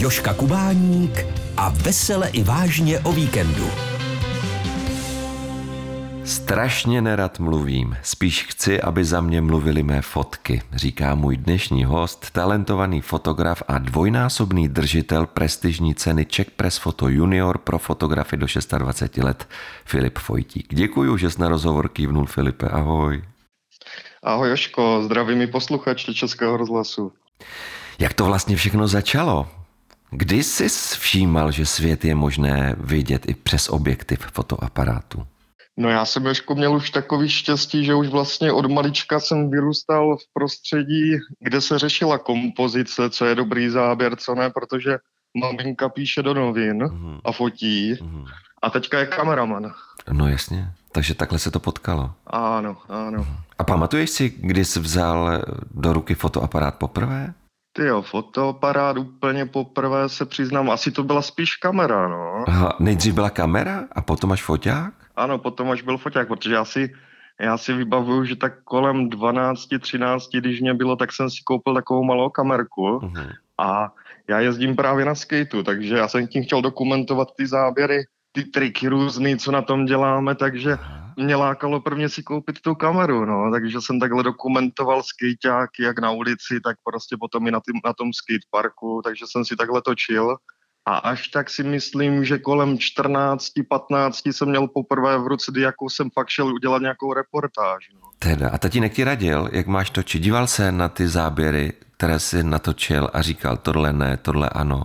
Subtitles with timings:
[0.00, 1.26] Joška Kubáník
[1.56, 3.70] a vesele i vážně o víkendu.
[6.24, 12.30] Strašně nerad mluvím, spíš chci, aby za mě mluvili mé fotky, říká můj dnešní host,
[12.30, 18.46] talentovaný fotograf a dvojnásobný držitel prestižní ceny Czech Press Photo Junior pro fotografy do
[18.78, 19.48] 26 let,
[19.84, 20.74] Filip Fojtík.
[20.74, 23.24] Děkuji, že jsi na rozhovor kývnul, Filipe, ahoj.
[24.22, 27.12] Ahoj Joško, zdravím i posluchače Českého rozhlasu.
[27.98, 29.59] Jak to vlastně všechno začalo?
[30.10, 35.26] Kdy jsi všímal, že svět je možné vidět i přes objektiv fotoaparátu?
[35.76, 40.16] No já jsem Jožko měl už takový štěstí, že už vlastně od malička jsem vyrůstal
[40.16, 44.98] v prostředí, kde se řešila kompozice, co je dobrý záběr, co ne, protože
[45.40, 47.20] maminka píše do novin mm-hmm.
[47.24, 48.24] a fotí mm-hmm.
[48.62, 49.72] a teďka je kameraman.
[50.12, 52.12] No jasně, takže takhle se to potkalo.
[52.26, 53.26] Ano, ano.
[53.58, 57.34] A pamatuješ si, kdy jsi vzal do ruky fotoaparát poprvé?
[57.72, 62.44] Ty jo, fotoaparát úplně poprvé se přiznám, asi to byla spíš kamera, no.
[62.48, 64.94] Aha, nejdřív byla kamera a potom až foťák?
[65.16, 66.92] Ano, potom až byl foťák, protože já si,
[67.40, 71.74] já si vybavuju, že tak kolem 12, 13, když mě bylo, tak jsem si koupil
[71.74, 73.32] takovou malou kamerku uh-huh.
[73.58, 73.92] a
[74.28, 78.88] já jezdím právě na skateu, takže já jsem tím chtěl dokumentovat ty záběry, ty triky
[78.88, 80.78] různý, co na tom děláme, takže
[81.16, 86.10] mě lákalo prvně si koupit tu kameru, no, takže jsem takhle dokumentoval skejťáky, jak na
[86.10, 90.36] ulici, tak prostě potom i na, tým, na tom skateparku, takže jsem si takhle točil.
[90.86, 95.88] A až tak si myslím, že kolem 14, 15 jsem měl poprvé v ruce, jakou
[95.88, 97.90] jsem fakt šel udělat nějakou reportáž.
[97.94, 98.00] No.
[98.18, 100.22] Teda, a tatínek ti radil, jak máš točit?
[100.22, 104.82] Díval se na ty záběry, které jsi natočil a říkal, tohle ne, tohle ano.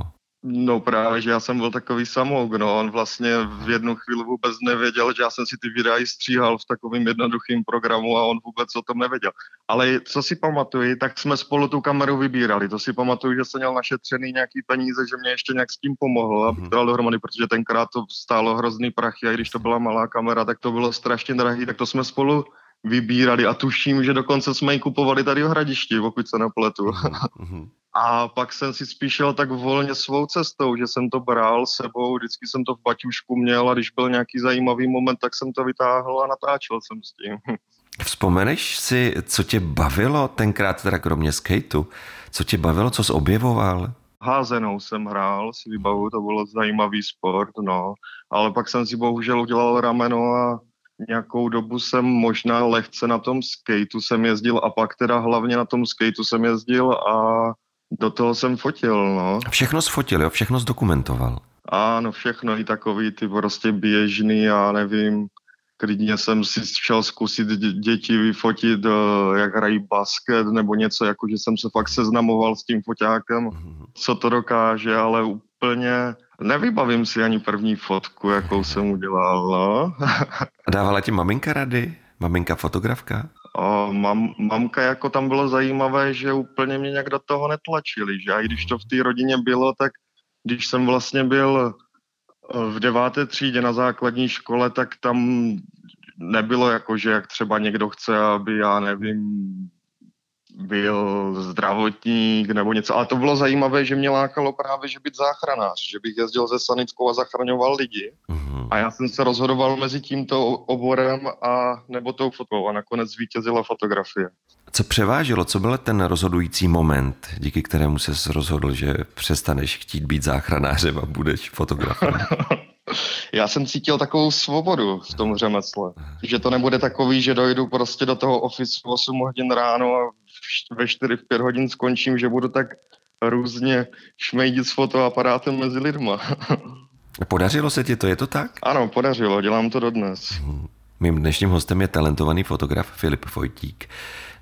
[0.48, 2.80] No právě, že já jsem byl takový samouk, no.
[2.80, 3.32] On vlastně
[3.66, 7.08] v jednu chvíli vůbec nevěděl, že já jsem si ty videa i stříhal v takovým
[7.08, 9.32] jednoduchým programu a on vůbec o tom nevěděl.
[9.68, 12.70] Ale co si pamatuju, tak jsme spolu tu kameru vybírali.
[12.70, 15.96] To si pamatuju, že jsem měl našetřený nějaký peníze, že mě ještě nějak s tím
[16.00, 16.70] pomohl, abych mhm.
[16.70, 20.60] dal dohromady, protože tenkrát to stálo hrozný prachy a když to byla malá kamera, tak
[20.60, 22.46] to bylo strašně drahý, tak to jsme spolu
[22.84, 26.92] vybírali a tuším, že dokonce jsme ji kupovali tady v Hradišti, pokud se nepletu.
[27.98, 32.16] A pak jsem si spíš šel tak volně svou cestou, že jsem to bral sebou,
[32.16, 35.64] vždycky jsem to v baťušku měl a když byl nějaký zajímavý moment, tak jsem to
[35.64, 37.56] vytáhl a natáčel jsem s tím.
[38.04, 41.88] Vzpomeneš si, co tě bavilo tenkrát, teda kromě skateu,
[42.32, 43.94] co tě bavilo, co jsi objevoval?
[44.22, 47.94] Házenou jsem hrál, si vybavu, to bylo zajímavý sport, no.
[48.32, 50.60] Ale pak jsem si bohužel udělal rameno a
[51.10, 55.66] nějakou dobu jsem možná lehce na tom skateu jsem jezdil a pak teda hlavně na
[55.66, 57.54] tom skateu jsem jezdil a
[58.00, 59.40] do toho jsem fotil, no.
[59.50, 60.30] Všechno sfotil, jo?
[60.30, 61.40] Všechno zdokumentoval.
[61.70, 65.28] Ano, všechno, i takový ty prostě běžný, já nevím,
[65.78, 71.36] klidně jsem si šel zkusit děti vyfotit, eh, jak hrají basket nebo něco, jako že
[71.38, 73.86] jsem se fakt seznamoval s tím foťákem, mhm.
[73.94, 79.48] co to dokáže, ale úplně nevybavím si ani první fotku, jakou jsem udělal.
[79.52, 79.96] No.
[80.72, 81.96] Dávala ti maminka rady?
[82.20, 83.30] Maminka fotografka?
[83.58, 88.34] O, mam, mamka jako tam bylo zajímavé, že úplně mě nějak do toho netlačili, že?
[88.34, 89.92] A i když to v té rodině bylo, tak
[90.44, 91.74] když jsem vlastně byl
[92.54, 95.50] eh, v deváté třídě na základní škole, tak tam
[96.18, 99.22] nebylo jako, že jak třeba někdo chce, aby já nevím,
[100.58, 102.96] byl zdravotník nebo něco.
[102.96, 106.60] Ale to bylo zajímavé, že mě lákalo právě, že být záchranář, že bych jezdil ze
[106.60, 108.14] sanitkou a zachraňoval lidi.
[108.30, 108.68] Uh-huh.
[108.72, 113.64] A já jsem se rozhodoval mezi tímto oborem a nebo tou fotou a nakonec zvítězila
[113.64, 114.30] fotografie.
[114.72, 115.46] Co převážilo?
[115.46, 121.06] Co byl ten rozhodující moment, díky kterému se rozhodl, že přestaneš chtít být záchranářem a
[121.06, 122.14] budeš fotografem?
[123.34, 125.94] Já jsem cítil takovou svobodu v tom řemesle.
[126.24, 130.12] Že to nebude takový, že dojdu prostě do toho ofisu 8 hodin ráno a
[130.78, 132.68] ve 4 v 5 hodin skončím, že budu tak
[133.22, 136.22] různě šmejdit s fotoaparátem mezi lidma.
[137.28, 138.52] Podařilo se ti to, je to tak?
[138.64, 140.42] Ano, podařilo, dělám to dodnes.
[141.00, 143.90] Mým dnešním hostem je talentovaný fotograf Filip Vojtík.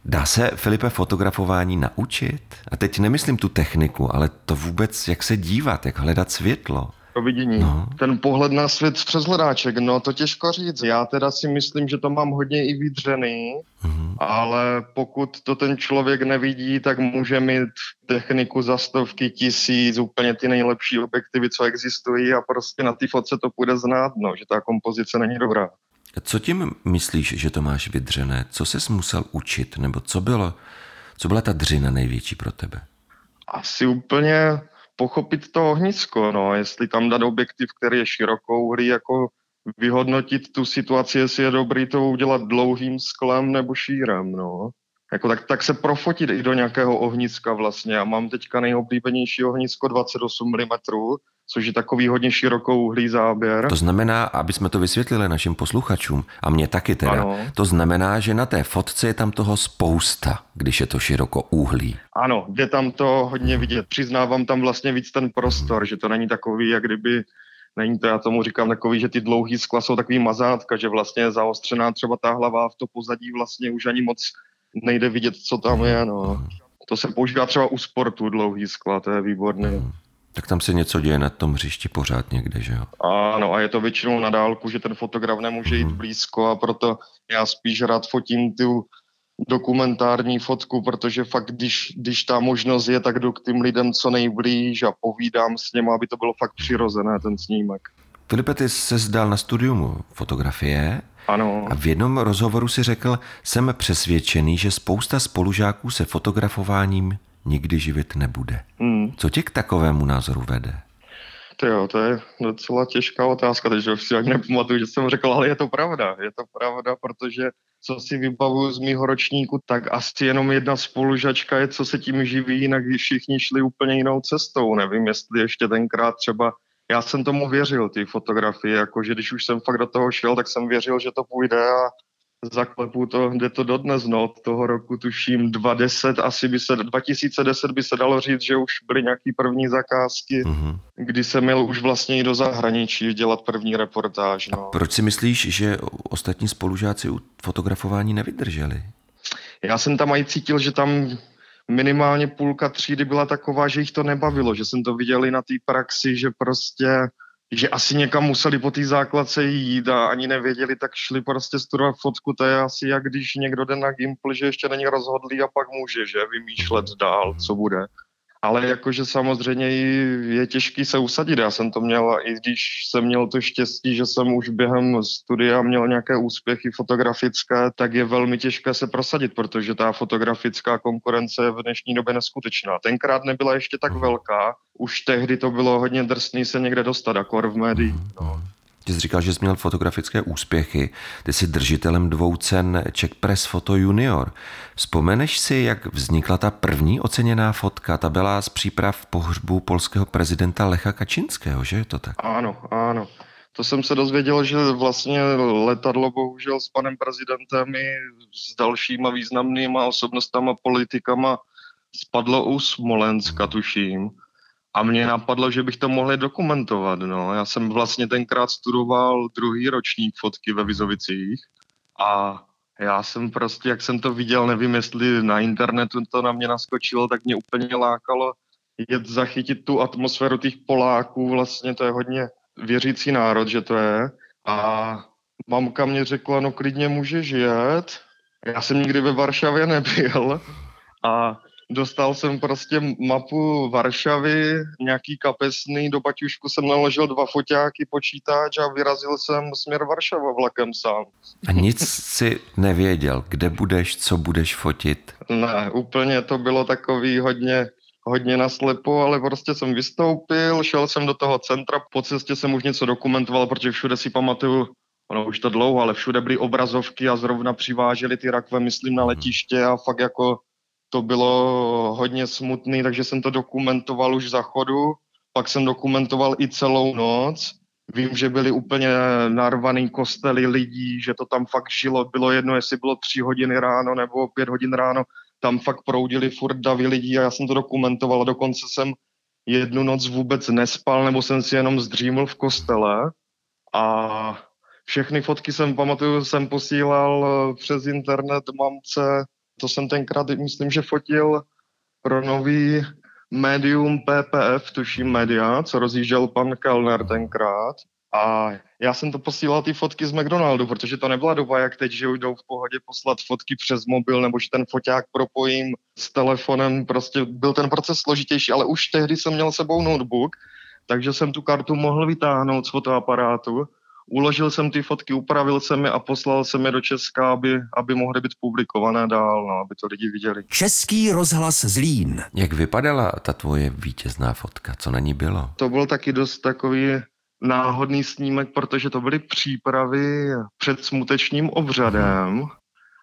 [0.06, 2.42] Dá se, Filipe, fotografování naučit?
[2.72, 7.22] A teď nemyslím tu techniku, ale to vůbec, jak se dívat, jak hledat světlo to
[7.22, 7.60] vidění.
[7.60, 7.88] No.
[8.00, 10.84] Ten pohled na svět přes hledáček, no to těžko říct.
[10.84, 14.16] Já teda si myslím, že to mám hodně i vydřený, mm-hmm.
[14.18, 17.70] ale pokud to ten člověk nevidí, tak může mít
[18.06, 23.38] techniku za stovky tisíc, úplně ty nejlepší objektivy, co existují a prostě na té fotce
[23.42, 25.70] to půjde znát, no, že ta kompozice není dobrá.
[26.22, 28.46] Co tím myslíš, že to máš vydřené?
[28.50, 29.78] Co jsi musel učit?
[29.78, 30.54] Nebo co bylo,
[31.18, 32.82] co byla ta dřina největší pro tebe?
[33.48, 34.62] Asi úplně
[34.96, 39.28] pochopit to ohnisko, no, jestli tam dát objektiv, který je širokouhlý, jako
[39.78, 44.70] vyhodnotit tu situaci, jestli je dobrý to udělat dlouhým sklem nebo šírem, no.
[45.14, 48.00] jako tak, tak se profotit i do nějakého ohniska vlastně.
[48.00, 50.70] A mám teďka nejoblíbenější ohnisko 28 mm,
[51.48, 53.68] což je takový hodně širokouhlý záběr.
[53.70, 57.38] To znamená, aby jsme to vysvětlili našim posluchačům, a mě taky teda, ano.
[57.56, 61.98] to znamená, že na té fotce je tam toho spousta, když je to širokouhlý.
[62.16, 63.88] Ano, je tam to hodně vidět.
[63.88, 67.24] Přiznávám tam vlastně víc ten prostor, že to není takový, jak kdyby
[67.76, 71.24] Není to, já tomu říkám takový, že ty dlouhý skla jsou takový mazátka, že vlastně
[71.24, 74.32] je zaostřená třeba ta hlava v to pozadí vlastně už ani moc
[74.84, 76.06] nejde vidět, co tam je.
[76.06, 76.48] No.
[76.88, 79.72] To se používá třeba u sportu dlouhý skla, to je výborné.
[80.34, 82.86] Tak tam se něco děje na tom hřišti pořád někde, že jo?
[83.36, 85.98] Ano, a je to většinou na dálku, že ten fotograf nemůže jít mhm.
[85.98, 86.98] blízko a proto
[87.32, 88.86] já spíš rád fotím tu
[89.50, 94.10] dokumentární fotku, protože fakt, když, když ta možnost je, tak jdu k tím lidem co
[94.10, 97.82] nejblíž a povídám s něm, aby to bylo fakt přirozené, ten snímek.
[98.30, 101.68] Filipe, ty se zdal na studium fotografie ano.
[101.70, 108.16] a v jednom rozhovoru si řekl, jsem přesvědčený, že spousta spolužáků se fotografováním nikdy živit
[108.16, 108.60] nebude.
[108.80, 109.12] Hmm.
[109.18, 110.74] Co tě k takovému názoru vede?
[111.58, 115.48] To jo, to je docela těžká otázka, takže si ani nepamatuju, že jsem řekl, ale
[115.48, 116.16] je to pravda.
[116.22, 117.50] Je to pravda, protože
[117.82, 122.26] co si vybavuju z mýho ročníku, tak asi jenom jedna spolužačka je, co se tím
[122.26, 124.76] živí, jinak všichni šli úplně jinou cestou.
[124.76, 126.52] Nevím, jestli ještě tenkrát třeba
[126.92, 130.48] já jsem tomu věřil, ty fotografie, jakože když už jsem fakt do toho šel, tak
[130.48, 131.90] jsem věřil, že to půjde a
[132.52, 137.72] zaklepu to, jde to dodnes, no, od toho roku tuším 2010, asi by se, 2010
[137.72, 140.80] by se dalo říct, že už byly nějaký první zakázky, mm-hmm.
[140.96, 144.68] kdy jsem měl už vlastně i do zahraničí dělat první reportáž, no.
[144.68, 145.78] A proč si myslíš, že
[146.10, 148.84] ostatní spolužáci u fotografování nevydrželi?
[149.64, 151.18] Já jsem tam i cítil, že tam
[151.72, 155.42] minimálně půlka třídy byla taková, že jich to nebavilo, že jsem to viděl i na
[155.42, 156.88] té praxi, že prostě
[157.58, 161.96] že asi někam museli po té základce jít a ani nevěděli, tak šli prostě studovat
[162.02, 162.34] fotku.
[162.34, 165.68] To je asi jak když někdo jde na Gimple, že ještě není rozhodlý a pak
[165.80, 167.78] může, že vymýšlet dál, co bude
[168.44, 169.66] ale jakože samozřejmě
[170.36, 171.40] je těžký se usadit.
[171.40, 172.60] Já jsem to měl, i když
[172.90, 178.06] jsem měl to štěstí, že jsem už během studia měl nějaké úspěchy fotografické, tak je
[178.06, 182.80] velmi těžké se prosadit, protože ta fotografická konkurence je v dnešní době neskutečná.
[182.84, 187.42] Tenkrát nebyla ještě tak velká, už tehdy to bylo hodně drsný se někde dostat, jako
[187.42, 187.96] v médiích.
[188.22, 188.42] No.
[188.84, 190.90] Ty jsi říkal, že jsi měl fotografické úspěchy.
[191.24, 194.34] Ty jsi držitelem dvou cen Czech Press Photo Junior.
[194.76, 197.98] Vzpomeneš si, jak vznikla ta první oceněná fotka?
[197.98, 202.16] Ta byla z příprav pohřbu polského prezidenta Lecha Kačinského, že je to tak?
[202.18, 203.08] Ano, ano.
[203.56, 205.24] To jsem se dozvěděl, že vlastně
[205.66, 207.86] letadlo bohužel s panem prezidentem i
[208.34, 211.38] s dalšíma významnýma osobnostama, politikama
[211.96, 214.10] spadlo u Smolenska, tuším.
[214.74, 217.00] A mě napadlo, že bych to mohl dokumentovat.
[217.00, 217.34] No.
[217.34, 221.42] Já jsem vlastně tenkrát studoval druhý ročník fotky ve Vizovicích
[222.00, 222.42] a
[222.80, 227.08] já jsem prostě, jak jsem to viděl, nevím, jestli na internetu to na mě naskočilo,
[227.08, 228.34] tak mě úplně lákalo
[228.90, 232.28] jet zachytit tu atmosféru těch Poláků, vlastně to je hodně
[232.58, 234.12] věřící národ, že to je.
[234.46, 234.98] A
[235.48, 238.02] mamka mě řekla, no klidně můžeš jet.
[238.46, 240.42] Já jsem nikdy ve Varšavě nebyl
[241.04, 248.58] a Dostal jsem prostě mapu Varšavy, nějaký kapesný, do baťušku jsem naložil dva foťáky, počítač
[248.58, 251.06] a vyrazil jsem směr Varšava vlakem sám.
[251.48, 255.14] A nic si nevěděl, kde budeš, co budeš fotit?
[255.30, 257.70] Ne, úplně to bylo takový hodně,
[258.04, 262.64] hodně naslepo, ale prostě jsem vystoupil, šel jsem do toho centra, po cestě jsem už
[262.64, 264.68] něco dokumentoval, protože všude si pamatuju,
[265.12, 269.06] ono už to dlouho, ale všude byly obrazovky a zrovna přiváželi ty rakve, myslím, na
[269.06, 270.40] letiště a fakt jako
[270.94, 274.94] to bylo hodně smutný, takže jsem to dokumentoval už za chodu,
[275.34, 277.52] pak jsem dokumentoval i celou noc.
[277.94, 278.90] Vím, že byly úplně
[279.28, 282.06] narvaný kostely lidí, že to tam fakt žilo.
[282.06, 285.04] Bylo jedno, jestli bylo tři hodiny ráno nebo pět hodin ráno.
[285.40, 288.22] Tam fakt proudili furt davy lidí a já jsem to dokumentoval.
[288.22, 288.94] A dokonce jsem
[289.46, 293.12] jednu noc vůbec nespal, nebo jsem si jenom zdříml v kostele.
[293.74, 294.38] A
[294.86, 299.26] všechny fotky jsem pamatuju, jsem posílal přes internet mamce,
[299.60, 301.42] to jsem tenkrát, myslím, že fotil
[302.02, 302.86] pro nový
[303.32, 307.76] médium PPF, tuším média, co rozjížděl pan Kellner tenkrát.
[308.16, 311.92] A já jsem to posílal ty fotky z McDonaldu, protože to nebyla doba jak teď,
[311.92, 316.86] že jdou v pohodě poslat fotky přes mobil, nebo že ten foťák propojím s telefonem.
[316.86, 320.36] Prostě byl ten proces složitější, ale už tehdy jsem měl sebou notebook,
[320.86, 323.68] takže jsem tu kartu mohl vytáhnout z fotoaparátu
[324.12, 327.96] uložil jsem ty fotky, upravil jsem je a poslal jsem je do Česka, aby, aby
[327.96, 330.44] mohly být publikované dál, no, aby to lidi viděli.
[330.48, 332.24] Český rozhlas Zlín.
[332.34, 334.74] Jak vypadala ta tvoje vítězná fotka?
[334.78, 335.50] Co na ní bylo?
[335.56, 336.88] To byl taky dost takový
[337.42, 342.46] náhodný snímek, protože to byly přípravy před smutečním obřadem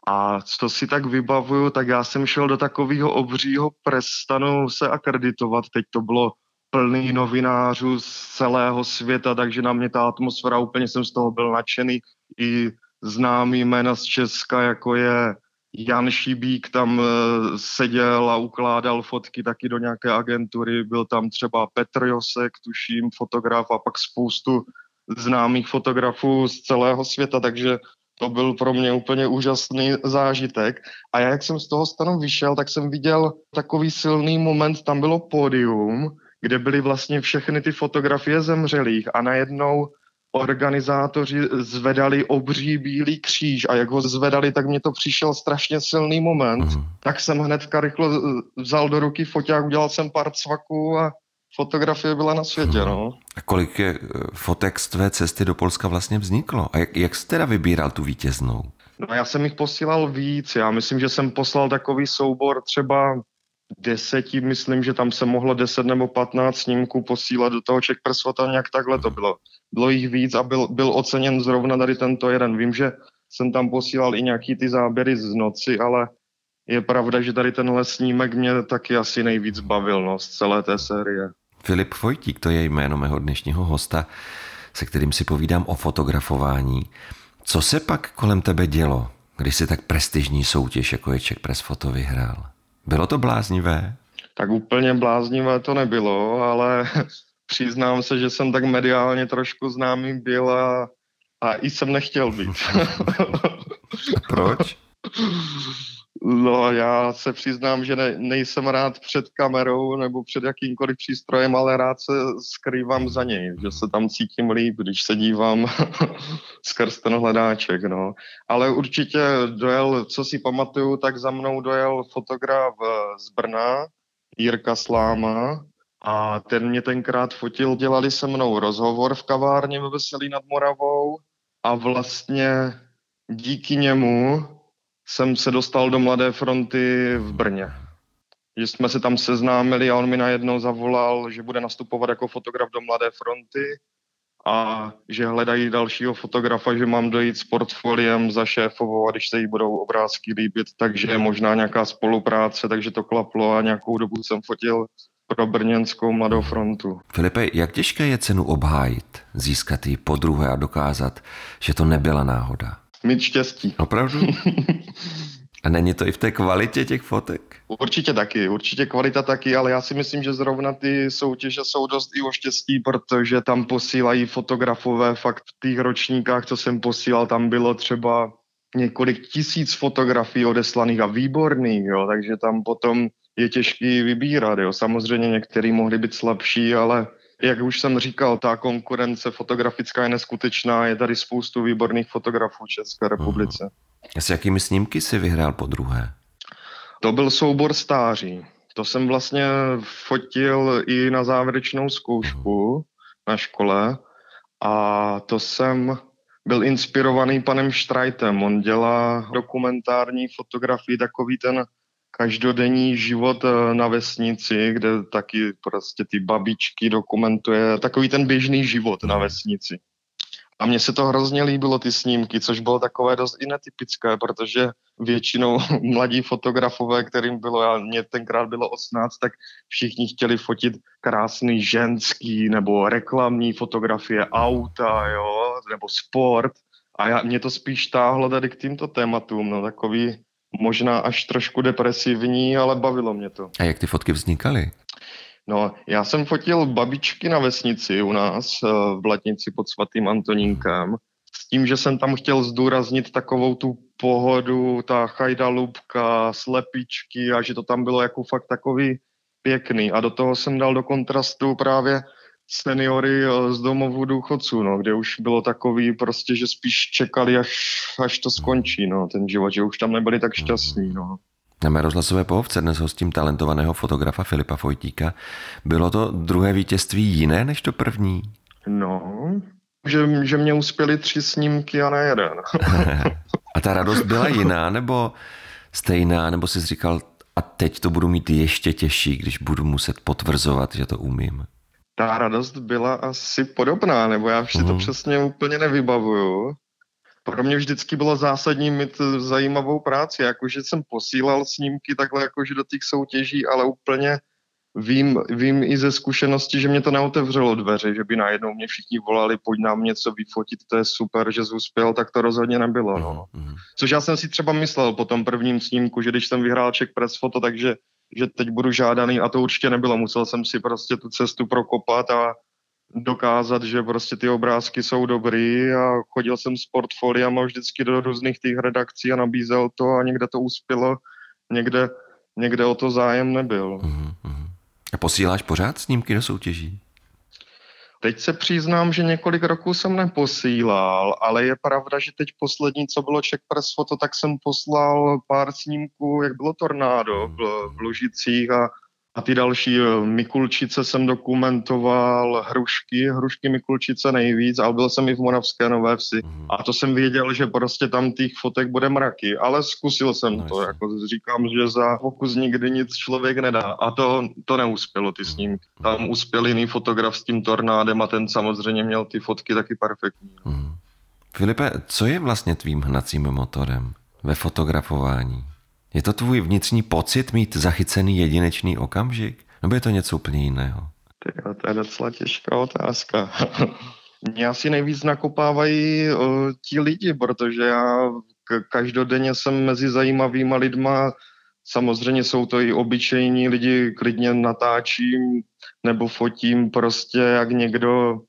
[0.09, 5.64] A co si tak vybavuju, tak já jsem šel do takového obřího prestanu se akreditovat.
[5.73, 6.33] Teď to bylo
[6.70, 11.52] plný novinářů z celého světa, takže na mě ta atmosféra, úplně jsem z toho byl
[11.52, 12.00] nadšený.
[12.40, 12.70] I
[13.02, 15.34] známý jména z Česka, jako je
[15.88, 21.66] Jan Šibík tam eh, seděl a ukládal fotky taky do nějaké agentury, byl tam třeba
[21.74, 24.62] Petr Josek, tuším, fotograf a pak spoustu
[25.16, 27.78] známých fotografů z celého světa, takže
[28.20, 30.80] to byl pro mě úplně úžasný zážitek.
[31.12, 35.00] A já, jak jsem z toho stanu vyšel, tak jsem viděl takový silný moment, tam
[35.00, 39.88] bylo pódium, kde byly vlastně všechny ty fotografie zemřelých a najednou
[40.32, 46.20] organizátoři zvedali obří bílý kříž a jak ho zvedali, tak mě to přišel strašně silný
[46.20, 46.75] moment.
[46.75, 46.85] Mm.
[47.00, 48.09] Tak jsem hnedka rychle
[48.56, 51.12] vzal do ruky foťák, udělal jsem pár cvaků a
[51.56, 52.78] fotografie byla na světě.
[52.78, 52.85] Mm.
[52.85, 53.18] No.
[53.37, 56.68] A kolik je eh, fotek z tvé cesty do Polska vlastně vzniklo?
[56.73, 58.62] A jak, jak jsi teda vybíral tu vítěznou?
[58.99, 60.56] No já jsem jich posílal víc.
[60.56, 63.14] Já myslím, že jsem poslal takový soubor třeba
[63.80, 68.22] deseti, myslím, že tam se mohlo deset nebo patnáct snímků posílat do toho Czech Press
[68.50, 69.37] nějak takhle to bylo.
[69.72, 72.56] Bylo jich víc a byl, byl oceněn zrovna tady tento jeden.
[72.56, 72.92] Vím, že
[73.30, 76.08] jsem tam posílal i nějaký ty záběry z noci, ale
[76.68, 80.78] je pravda, že tady tenhle snímek mě taky asi nejvíc bavil no, z celé té
[80.78, 81.28] série.
[81.64, 84.06] Filip Vojtík, to je jméno mého dnešního hosta,
[84.75, 86.82] se kterým si povídám o fotografování.
[87.42, 91.60] Co se pak kolem tebe dělo, když si tak prestižní soutěž, jako je Czech Press
[91.60, 92.50] Foto, vyhrál?
[92.90, 93.97] Bylo to bláznivé?
[94.35, 96.90] Tak úplně bláznivé to nebylo, ale
[97.47, 100.90] přiznám se, že jsem tak mediálně trošku známý byl a,
[101.40, 102.56] a i jsem nechtěl být.
[104.28, 104.76] proč?
[106.22, 111.76] No, já se přiznám, že ne, nejsem rád před kamerou nebo před jakýmkoliv přístrojem, ale
[111.76, 112.12] rád se
[112.52, 115.66] skrývám za něj, že se tam cítím líp, když se dívám
[116.66, 118.12] skrz ten hledáček, no.
[118.48, 119.18] Ale určitě
[119.56, 123.86] dojel, co si pamatuju, tak za mnou dojel fotograf eh, z Brna,
[124.38, 125.64] Jirka Sláma,
[126.02, 131.18] a ten mě tenkrát fotil, dělali se mnou rozhovor v kavárně ve Veselí nad Moravou
[131.62, 132.80] a vlastně
[133.30, 134.46] díky němu
[135.11, 137.67] jsem se dostal do Mladé fronty v Brně.
[138.57, 142.69] Že jsme se tam seznámili a on mi najednou zavolal, že bude nastupovat jako fotograf
[142.71, 143.79] do Mladé fronty
[144.47, 149.38] a že hledají dalšího fotografa, že mám dojít s portfoliem za šéfovou a když se
[149.38, 154.23] jí budou obrázky líbit, takže je možná nějaká spolupráce, takže to klaplo a nějakou dobu
[154.23, 154.87] jsem fotil
[155.26, 157.00] pro brněnskou mladou frontu.
[157.14, 161.21] Filipe, jak těžké je cenu obhájit, získat ji po druhé a dokázat,
[161.61, 162.89] že to nebyla náhoda?
[163.04, 163.75] Mít štěstí.
[163.78, 164.21] Opravdu?
[165.64, 167.57] A není to i v té kvalitě těch fotek?
[167.69, 172.11] Určitě taky, určitě kvalita taky, ale já si myslím, že zrovna ty soutěže jsou dost
[172.16, 177.49] i o štěstí, protože tam posílají fotografové fakt v těch ročníkách, co jsem posílal, tam
[177.49, 178.33] bylo třeba
[178.76, 184.59] několik tisíc fotografií odeslaných a výborných, jo, takže tam potom je těžký vybírat.
[184.59, 184.73] Jo.
[184.73, 187.07] Samozřejmě některý mohli být slabší, ale
[187.42, 192.68] jak už jsem říkal, ta konkurence fotografická je neskutečná, je tady spoustu výborných fotografů v
[192.68, 193.70] České republice.
[194.16, 196.12] A s jakými snímky si vyhrál po druhé?
[197.00, 198.47] To byl soubor stáří.
[198.75, 199.47] To jsem vlastně
[199.82, 202.85] fotil i na závěrečnou zkoušku
[203.28, 203.99] na škole
[204.61, 205.99] a to jsem
[206.47, 208.42] byl inspirovaný panem Štrajtem.
[208.42, 211.64] On dělá dokumentární fotografii, takový ten
[212.11, 219.05] každodenní život eh, na vesnici, kde taky prostě ty babičky dokumentuje takový ten běžný život
[219.05, 219.81] na vesnici.
[220.61, 224.69] A mně se to hrozně líbilo, ty snímky, což bylo takové dost i netypické, protože
[224.99, 229.33] většinou mladí fotografové, kterým bylo, já, mě tenkrát bylo 18, tak
[229.69, 236.52] všichni chtěli fotit krásný ženský nebo reklamní fotografie auta, jo, nebo sport.
[236.99, 240.25] A já, mě to spíš táhlo tady k týmto tématům, no takový
[240.61, 243.50] možná až trošku depresivní, ale bavilo mě to.
[243.61, 244.71] A jak ty fotky vznikaly?
[245.47, 250.97] No, já jsem fotil babičky na vesnici u nás eh, v Blatnici pod svatým Antonínkem
[251.33, 257.54] s tím, že jsem tam chtěl zdůraznit takovou tu pohodu, ta chajdalubka, slepičky a že
[257.54, 258.99] to tam bylo jako fakt takový
[259.42, 259.92] pěkný.
[259.92, 262.02] A do toho jsem dal do kontrastu právě
[262.50, 267.57] seniory eh, z domovů důchodců, no, kde už bylo takový prostě, že spíš čekali, až,
[268.04, 271.16] až to skončí, no, ten život, že už tam nebyli tak šťastní, no.
[271.64, 275.14] Na mé rozhlasové pohovce dnes hostím talentovaného fotografa Filipa Fojtíka.
[275.64, 278.23] Bylo to druhé vítězství jiné než to první?
[278.66, 279.02] No,
[279.87, 282.33] že, že mě uspěli tři snímky a ne jeden.
[283.57, 285.12] a ta radost byla jiná, nebo
[285.73, 287.00] stejná, nebo jsi říkal,
[287.37, 291.45] a teď to budu mít ještě těžší, když budu muset potvrzovat, že to umím?
[292.07, 294.78] Ta radost byla asi podobná, nebo já si to mhm.
[294.78, 296.52] přesně úplně nevybavuju,
[297.25, 302.64] pro mě vždycky bylo zásadní mít zajímavou práci, jakože jsem posílal snímky takhle jakože do
[302.71, 304.19] těch soutěží, ale úplně
[304.75, 308.99] vím, vím i ze zkušenosti, že mě to neotevřelo dveře, že by najednou mě všichni
[308.99, 312.99] volali, pojď nám něco vyfotit, to je super, že jsi uspěl, tak to rozhodně nebylo.
[312.99, 313.25] No.
[313.35, 313.54] Mm-hmm.
[313.78, 316.88] Což já jsem si třeba myslel po tom prvním snímku, že když jsem vyhrál Czech
[316.95, 317.75] Press Foto, takže
[318.17, 319.99] že teď budu žádaný a to určitě nebylo.
[319.99, 322.35] Musel jsem si prostě tu cestu prokopat a
[322.95, 328.38] dokázat, že prostě ty obrázky jsou dobrý a chodil jsem s portfoliama vždycky do různých
[328.38, 330.97] těch redakcí a nabízel to a někde to uspělo,
[331.52, 331.88] někde,
[332.37, 333.79] někde o to zájem nebyl.
[333.79, 334.11] Mm-hmm.
[334.93, 336.81] A posíláš pořád snímky do soutěží?
[338.02, 343.02] Teď se přiznám, že několik roků jsem neposílal, ale je pravda, že teď poslední, co
[343.02, 347.37] bylo Czech Press Photo, tak jsem poslal pár snímků, jak bylo tornádo v,
[347.76, 348.69] v Lužicích a
[349.14, 355.14] a ty další eh, Mikulčice jsem dokumentoval, hrušky, hrušky Mikulčice nejvíc, ale byl jsem i
[355.14, 356.21] v Moravské Nové Vsi.
[356.25, 356.47] Mm.
[356.50, 360.45] A to jsem věděl, že prostě tam těch fotek bude mraky, ale zkusil jsem no,
[360.45, 363.61] to, jako říkám, že za pokus nikdy nic člověk nedá.
[363.61, 365.67] A to, to neuspělo, ty snímky.
[365.83, 370.31] Tam uspěl jiný fotograf s tím tornádem a ten samozřejmě měl ty fotky taky perfektní.
[370.45, 370.75] Mm.
[371.37, 375.50] Filipe, co je vlastně tvým hnacím motorem ve fotografování?
[375.94, 379.44] Je to tvůj vnitřní pocit mít zachycený jedinečný okamžik?
[379.62, 380.88] Nebo je to něco úplně jiného?
[381.18, 383.30] Tyjo, to je docela těžká otázka.
[384.35, 388.11] Mě asi nejvíc nakopávají uh, ti lidi, protože já
[388.73, 391.12] každodenně jsem mezi zajímavýma lidma,
[391.64, 395.42] samozřejmě jsou to i obyčejní lidi, klidně natáčím
[395.87, 398.20] nebo fotím prostě, jak někdo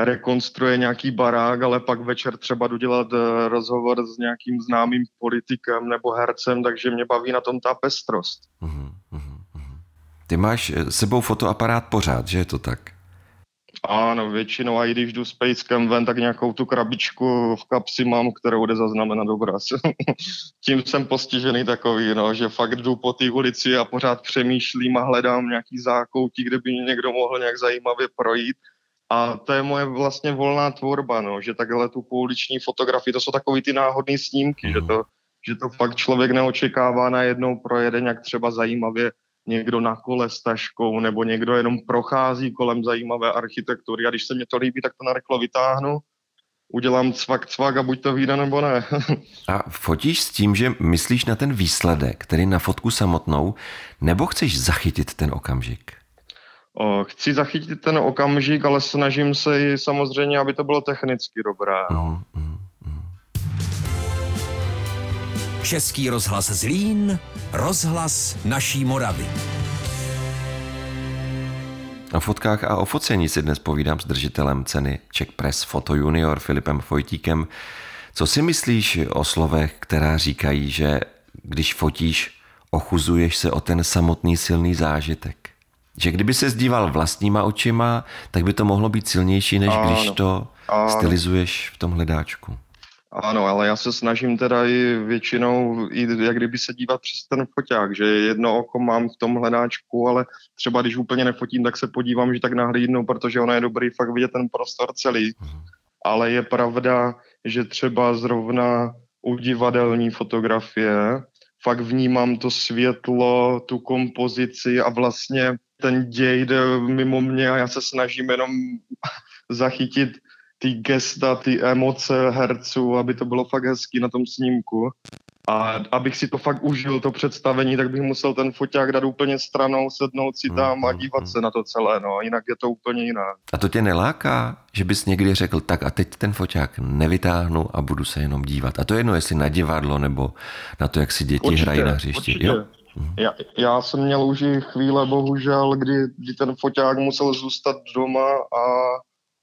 [0.00, 5.88] rekonstruuje nějaký barák, ale pak večer třeba jdu dělat eh, rozhovor s nějakým známým politikem
[5.88, 8.40] nebo hercem, takže mě baví na tom ta pestrost.
[8.60, 9.78] Mhm, mhm, mhm.
[10.26, 12.78] Ty máš eh, sebou fotoaparát pořád, že je to tak?
[13.88, 18.04] Ano, většinou a i když jdu s pejskem ven, tak nějakou tu krabičku v kapsi
[18.04, 19.64] mám, kterou jde zaznamenat obraz.
[20.64, 25.02] Tím jsem postižený takový, no, že fakt jdu po té ulici a pořád přemýšlím a
[25.02, 28.56] hledám nějaký zákoutí, kde by někdo mohl nějak zajímavě projít
[29.10, 33.32] a to je moje vlastně volná tvorba, no, že takhle tu pouliční fotografii, to jsou
[33.32, 34.72] takový ty náhodné snímky, mm.
[34.72, 35.02] že, to,
[35.48, 39.12] že to fakt člověk neočekává, najednou projede nějak třeba zajímavě
[39.46, 44.34] někdo na kole s taškou, nebo někdo jenom prochází kolem zajímavé architektury a když se
[44.34, 45.98] mě to líbí, tak to narychlo vytáhnu,
[46.72, 48.84] udělám cvak, cvak a buď to vyjde nebo ne.
[49.48, 53.54] a fotíš s tím, že myslíš na ten výsledek, který na fotku samotnou,
[54.00, 55.97] nebo chceš zachytit ten okamžik?
[57.04, 61.74] Chci zachytit ten okamžik, ale snažím se i samozřejmě, aby to bylo technicky dobré.
[61.90, 62.22] No.
[62.34, 62.98] Mm, mm.
[65.62, 67.18] Český rozhlas Zlín,
[67.52, 69.26] rozhlas naší Moravy.
[72.12, 76.40] O fotkách a o focení si dnes povídám s držitelem ceny Czech Press Photo Junior
[76.40, 77.48] Filipem Fojtíkem.
[78.14, 81.00] Co si myslíš o slovech, která říkají, že
[81.42, 85.47] když fotíš, ochuzuješ se o ten samotný silný zážitek?
[85.98, 90.10] Že kdyby se zdíval vlastníma očima, tak by to mohlo být silnější, než ano, když
[90.10, 90.90] to ano.
[90.90, 92.58] stylizuješ v tom hledáčku.
[93.12, 97.46] Ano, ale já se snažím teda i většinou, i jak kdyby se dívat přes ten
[97.54, 101.86] foťák, že jedno oko mám v tom hledáčku, ale třeba když úplně nefotím, tak se
[101.86, 105.32] podívám, že tak nahlídnu, protože ono je dobrý fakt vidět ten prostor celý.
[105.40, 105.62] Mhm.
[106.04, 111.22] Ale je pravda, že třeba zrovna u divadelní fotografie
[111.62, 117.68] fakt vnímám to světlo, tu kompozici a vlastně ten děj jde mimo mě a já
[117.68, 118.50] se snažím jenom
[119.50, 120.10] zachytit
[120.58, 124.90] ty gesta, ty emoce herců, aby to bylo fakt hezký na tom snímku.
[125.48, 129.38] A abych si to fakt užil, to představení, tak bych musel ten foťák dát úplně
[129.38, 133.04] stranou, sednout si tam a dívat se na to celé, no, jinak je to úplně
[133.04, 133.24] jiné.
[133.52, 137.82] A to tě neláká, že bys někdy řekl, tak a teď ten foťák nevytáhnu a
[137.82, 138.78] budu se jenom dívat.
[138.78, 140.32] A to je jedno, jestli na divadlo nebo
[140.80, 142.18] na to, jak si děti určitě, hrají na hřišti.
[142.18, 142.46] Určitě.
[142.46, 142.64] Jo?
[142.96, 143.14] Mhm.
[143.18, 148.30] Já, já jsem měl už i chvíle, bohužel, kdy, kdy ten foťák musel zůstat doma
[148.34, 148.62] a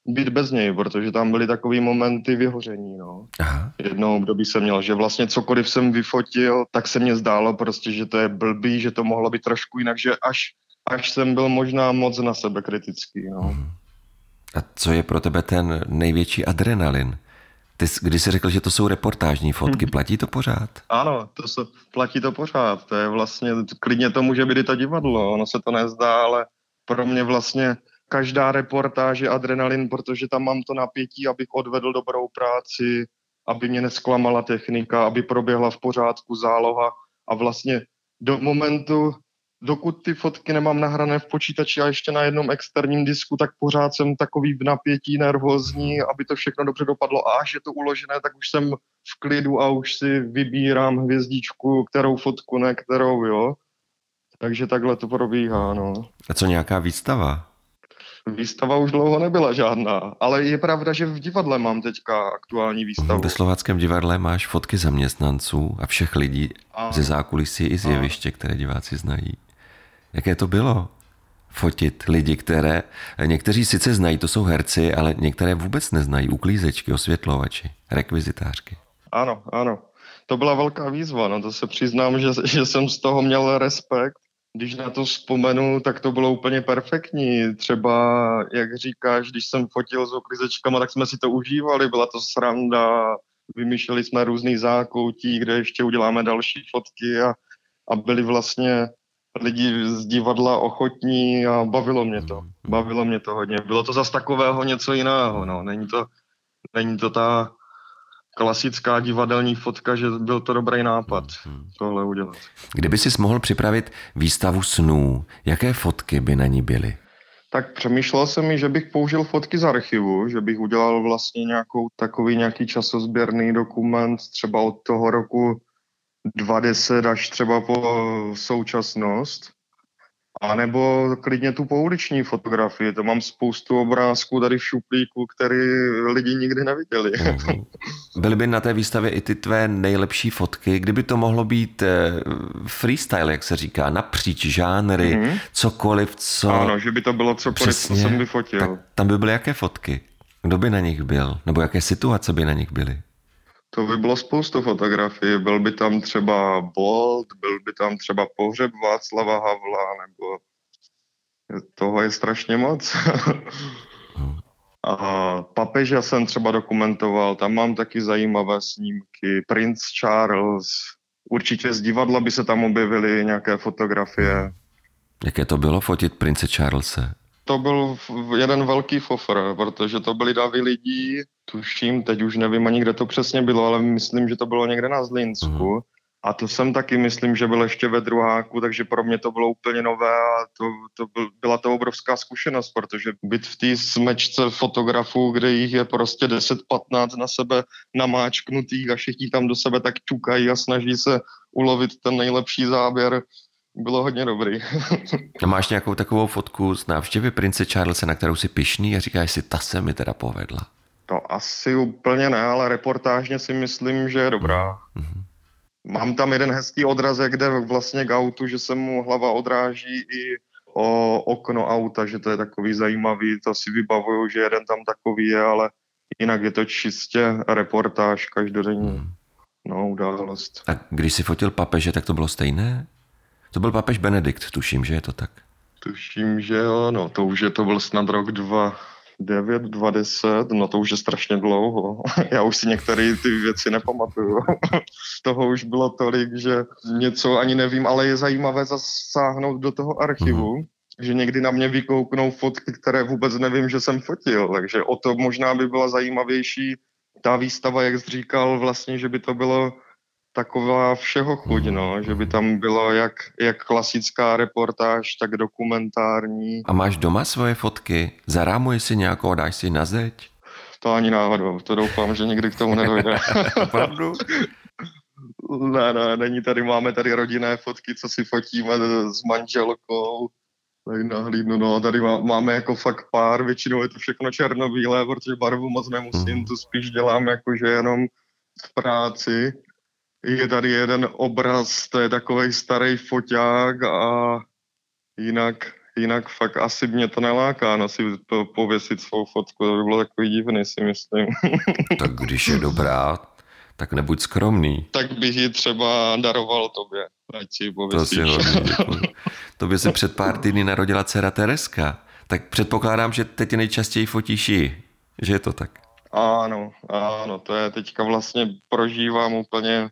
[0.05, 2.97] být bez něj, protože tam byly takové momenty vyhoření.
[2.97, 3.27] No.
[3.39, 3.71] Aha.
[3.83, 8.05] Jednou období jsem měl, že vlastně cokoliv jsem vyfotil, tak se mně zdálo prostě, že
[8.05, 10.39] to je blbý, že to mohlo být trošku jinak, že až,
[10.91, 13.29] až jsem byl možná moc na sebe kritický.
[13.29, 13.41] No.
[13.41, 13.71] Mhm.
[14.55, 17.17] A co je pro tebe ten největší adrenalin?
[17.77, 20.69] Ty, když jsi řekl, že to jsou reportážní fotky, platí to pořád?
[20.89, 21.61] Ano, to se,
[21.93, 22.85] platí to pořád.
[22.85, 26.45] To je vlastně, klidně to může být i to divadlo, ono se to nezdá, ale
[26.85, 27.77] pro mě vlastně
[28.09, 33.05] každá reportáž je adrenalin, protože tam mám to napětí, abych odvedl dobrou práci,
[33.47, 36.91] aby mě nesklamala technika, aby proběhla v pořádku záloha
[37.29, 37.81] a vlastně
[38.21, 39.13] do momentu,
[39.61, 43.95] dokud ty fotky nemám nahrané v počítači a ještě na jednom externím disku, tak pořád
[43.95, 47.27] jsem takový v napětí, nervózní, aby to všechno dobře dopadlo.
[47.27, 48.71] A až je to uložené, tak už jsem
[49.15, 53.53] v klidu a už si vybírám hvězdičku, kterou fotku, ne kterou, jo.
[54.37, 55.93] Takže takhle to probíhá, no.
[56.29, 57.54] A co nějaká výstava?
[58.31, 63.21] Výstava už dlouho nebyla žádná, ale je pravda, že v divadle mám teďka aktuální výstavu.
[63.21, 68.31] Ve slováckém divadle máš fotky zaměstnanců a všech lidí a, ze zákulisí i z jeviště,
[68.31, 69.37] které diváci znají.
[70.13, 70.87] Jaké to bylo?
[71.49, 72.83] Fotit lidi, které
[73.25, 78.77] někteří sice znají, to jsou herci, ale některé vůbec neznají, uklízečky, osvětlovači, rekvizitářky.
[79.11, 79.79] Ano, ano.
[80.25, 84.24] To byla velká výzva, no to se přiznám, že, že jsem z toho měl respekt.
[84.55, 87.55] Když na to vzpomenu, tak to bylo úplně perfektní.
[87.55, 87.95] Třeba,
[88.53, 93.15] jak říkáš, když jsem fotil s uklízečkama, tak jsme si to užívali, byla to sranda,
[93.55, 97.33] vymýšleli jsme různý zákoutí, kde ještě uděláme další fotky a,
[97.91, 98.87] a byli vlastně
[99.41, 102.41] lidi z divadla ochotní a bavilo mě to.
[102.67, 103.57] Bavilo mě to hodně.
[103.65, 105.63] Bylo to zase takového něco jiného, no.
[105.63, 106.05] Není to,
[106.73, 107.51] není to ta
[108.35, 111.23] klasická divadelní fotka, že byl to dobrý nápad
[111.79, 112.37] tohle udělat.
[112.73, 116.97] Kdyby si mohl připravit výstavu snů, jaké fotky by na ní byly?
[117.49, 121.87] Tak přemýšlel jsem mi, že bych použil fotky z archivu, že bych udělal vlastně nějakou
[121.95, 125.61] takový nějaký časozběrný dokument třeba od toho roku
[126.35, 129.54] 20 až třeba po současnost.
[130.41, 132.93] A nebo klidně tu pouliční fotografii.
[132.93, 135.61] To mám spoustu obrázků tady v šuplíku, který
[136.13, 137.11] lidi nikdy neviděli.
[137.23, 137.65] Mhm.
[138.15, 142.13] Byly by na té výstavě i ty tvé nejlepší fotky, kdyby to mohlo být eh,
[142.67, 145.39] freestyle, jak se říká, napříč žánry, mm-hmm.
[145.53, 146.49] cokoliv, co...
[146.53, 148.59] Ano, že by to bylo cokoliv, Přesně, co jsem vyfotil.
[148.59, 150.01] Tak tam by byly jaké fotky?
[150.41, 151.39] Kdo by na nich byl?
[151.45, 152.97] Nebo jaké situace by na nich byly?
[153.75, 155.39] To by bylo spoustu fotografií.
[155.39, 160.37] Byl by tam třeba Bolt, byl by tam třeba pohřeb Václava Havla, nebo
[161.75, 162.95] toho je strašně moc.
[164.87, 169.41] A papeža jsem třeba dokumentoval, tam mám taky zajímavé snímky.
[169.47, 170.67] Prince Charles,
[171.29, 174.53] určitě z divadla by se tam objevily nějaké fotografie.
[175.25, 177.15] Jaké to bylo fotit prince Charlese?
[177.47, 177.97] To byl
[178.37, 183.05] jeden velký fofr, protože to byly davy lidí, tuším, teď už nevím ani, kde to
[183.05, 185.73] přesně bylo, ale myslím, že to bylo někde na Zlinsku.
[185.75, 185.81] Mm.
[186.25, 189.49] A to jsem taky myslím, že byl ještě ve druháku, takže pro mě to bylo
[189.49, 190.65] úplně nové a to,
[190.97, 195.85] to byl, byla to obrovská zkušenost, protože být v té smečce fotografů, kde jich je
[195.85, 197.63] prostě 10-15 na sebe
[197.95, 201.19] namáčknutých a všichni tam do sebe tak ťukají a snaží se
[201.51, 203.21] ulovit ten nejlepší záběr,
[203.75, 204.59] bylo hodně dobrý.
[205.43, 209.31] a máš nějakou takovou fotku z návštěvy prince Charlesa, na kterou si pišný a říkáš
[209.31, 210.59] si, ta se mi teda povedla?
[211.05, 214.77] To asi úplně ne, ale reportážně si myslím, že je dobrá.
[214.95, 215.23] Mm-hmm.
[215.87, 220.37] Mám tam jeden hezký odrazek, kde vlastně k autu, že se mu hlava odráží i
[220.73, 225.27] o okno auta, že to je takový zajímavý, to si vybavuju, že jeden tam takový
[225.27, 225.69] je, ale
[226.19, 228.89] jinak je to čistě reportáž každodenní.
[228.89, 229.09] Hmm.
[229.67, 230.63] No, událost.
[230.67, 232.87] A když si fotil papeže, tak to bylo stejné?
[233.55, 235.31] To byl papež Benedikt, tuším, že je to tak.
[235.79, 238.75] Tuším, že jo, no to už je to byl snad rok 2,
[239.19, 242.01] 20, no to už je strašně dlouho.
[242.31, 244.39] Já už si některé ty věci nepamatuju.
[245.23, 246.65] toho už bylo tolik, že
[246.97, 250.63] něco ani nevím, ale je zajímavé zasáhnout do toho archivu, mm.
[250.99, 255.15] že někdy na mě vykouknou fotky, které vůbec nevím, že jsem fotil, takže o to
[255.15, 256.75] možná by byla zajímavější
[257.21, 259.73] ta výstava, jak jsi říkal, vlastně, že by to bylo
[260.35, 266.61] taková všeho chuť, no, že by tam bylo jak, jak klasická reportáž, tak dokumentární.
[266.65, 268.11] A máš doma svoje fotky?
[268.27, 270.29] Zarámuješ si nějakou a dáš si na zeď?
[270.79, 273.15] To ani náhodou, to doufám, že nikdy k tomu nedojde.
[273.63, 274.13] Opravdu?
[275.59, 278.73] ne, ne, není tady, máme tady rodinné fotky, co si fotíme
[279.13, 280.27] s manželkou,
[280.85, 285.35] tak nahlídnu, no a tady máme jako fakt pár, většinou je to všechno černobílé, protože
[285.35, 286.45] barvu moc nemusím, mm.
[286.45, 288.05] to spíš dělám jakože jenom
[288.65, 289.53] v práci
[290.25, 294.39] je tady jeden obraz, to je takový starý foťák a
[295.19, 298.03] jinak, jinak fakt asi mě to neláká, no si
[298.55, 301.27] pověsit svou fotku, to by bylo takový divný, si myslím.
[301.99, 303.17] tak když je dobrá,
[303.75, 304.87] tak nebuď skromný.
[304.91, 307.07] Tak bych ji třeba daroval tobě,
[307.39, 307.73] ať si.
[307.91, 308.75] To si hodně
[309.57, 314.83] Tobě se před pár týdny narodila dcera Tereska, tak předpokládám, že teď nejčastěji fotíš ji,
[315.21, 315.79] že je to tak?
[316.11, 319.89] Ano, ano, to je teďka vlastně prožívám úplně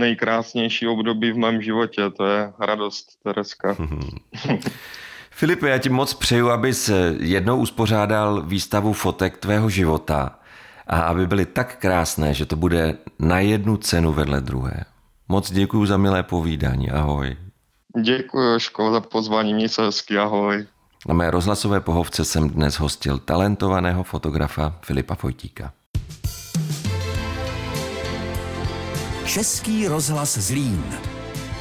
[0.00, 3.76] nejkrásnější období v mém životě, to je radost Tereska.
[5.30, 10.38] Filipe, já ti moc přeju, abys jednou uspořádal výstavu fotek tvého života
[10.86, 14.84] a aby byly tak krásné, že to bude na jednu cenu vedle druhé.
[15.28, 16.90] Moc děkuji za milé povídání.
[16.90, 17.36] Ahoj.
[18.02, 20.66] Děkuji, Joško, za pozvání, měj se hezky, ahoj.
[21.08, 25.72] Na mé rozhlasové pohovce jsem dnes hostil talentovaného fotografa Filipa Fojtíka.
[29.32, 30.84] Český rozhlas Zlín.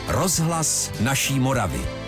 [0.07, 2.00] Rozhlas naší Moravy.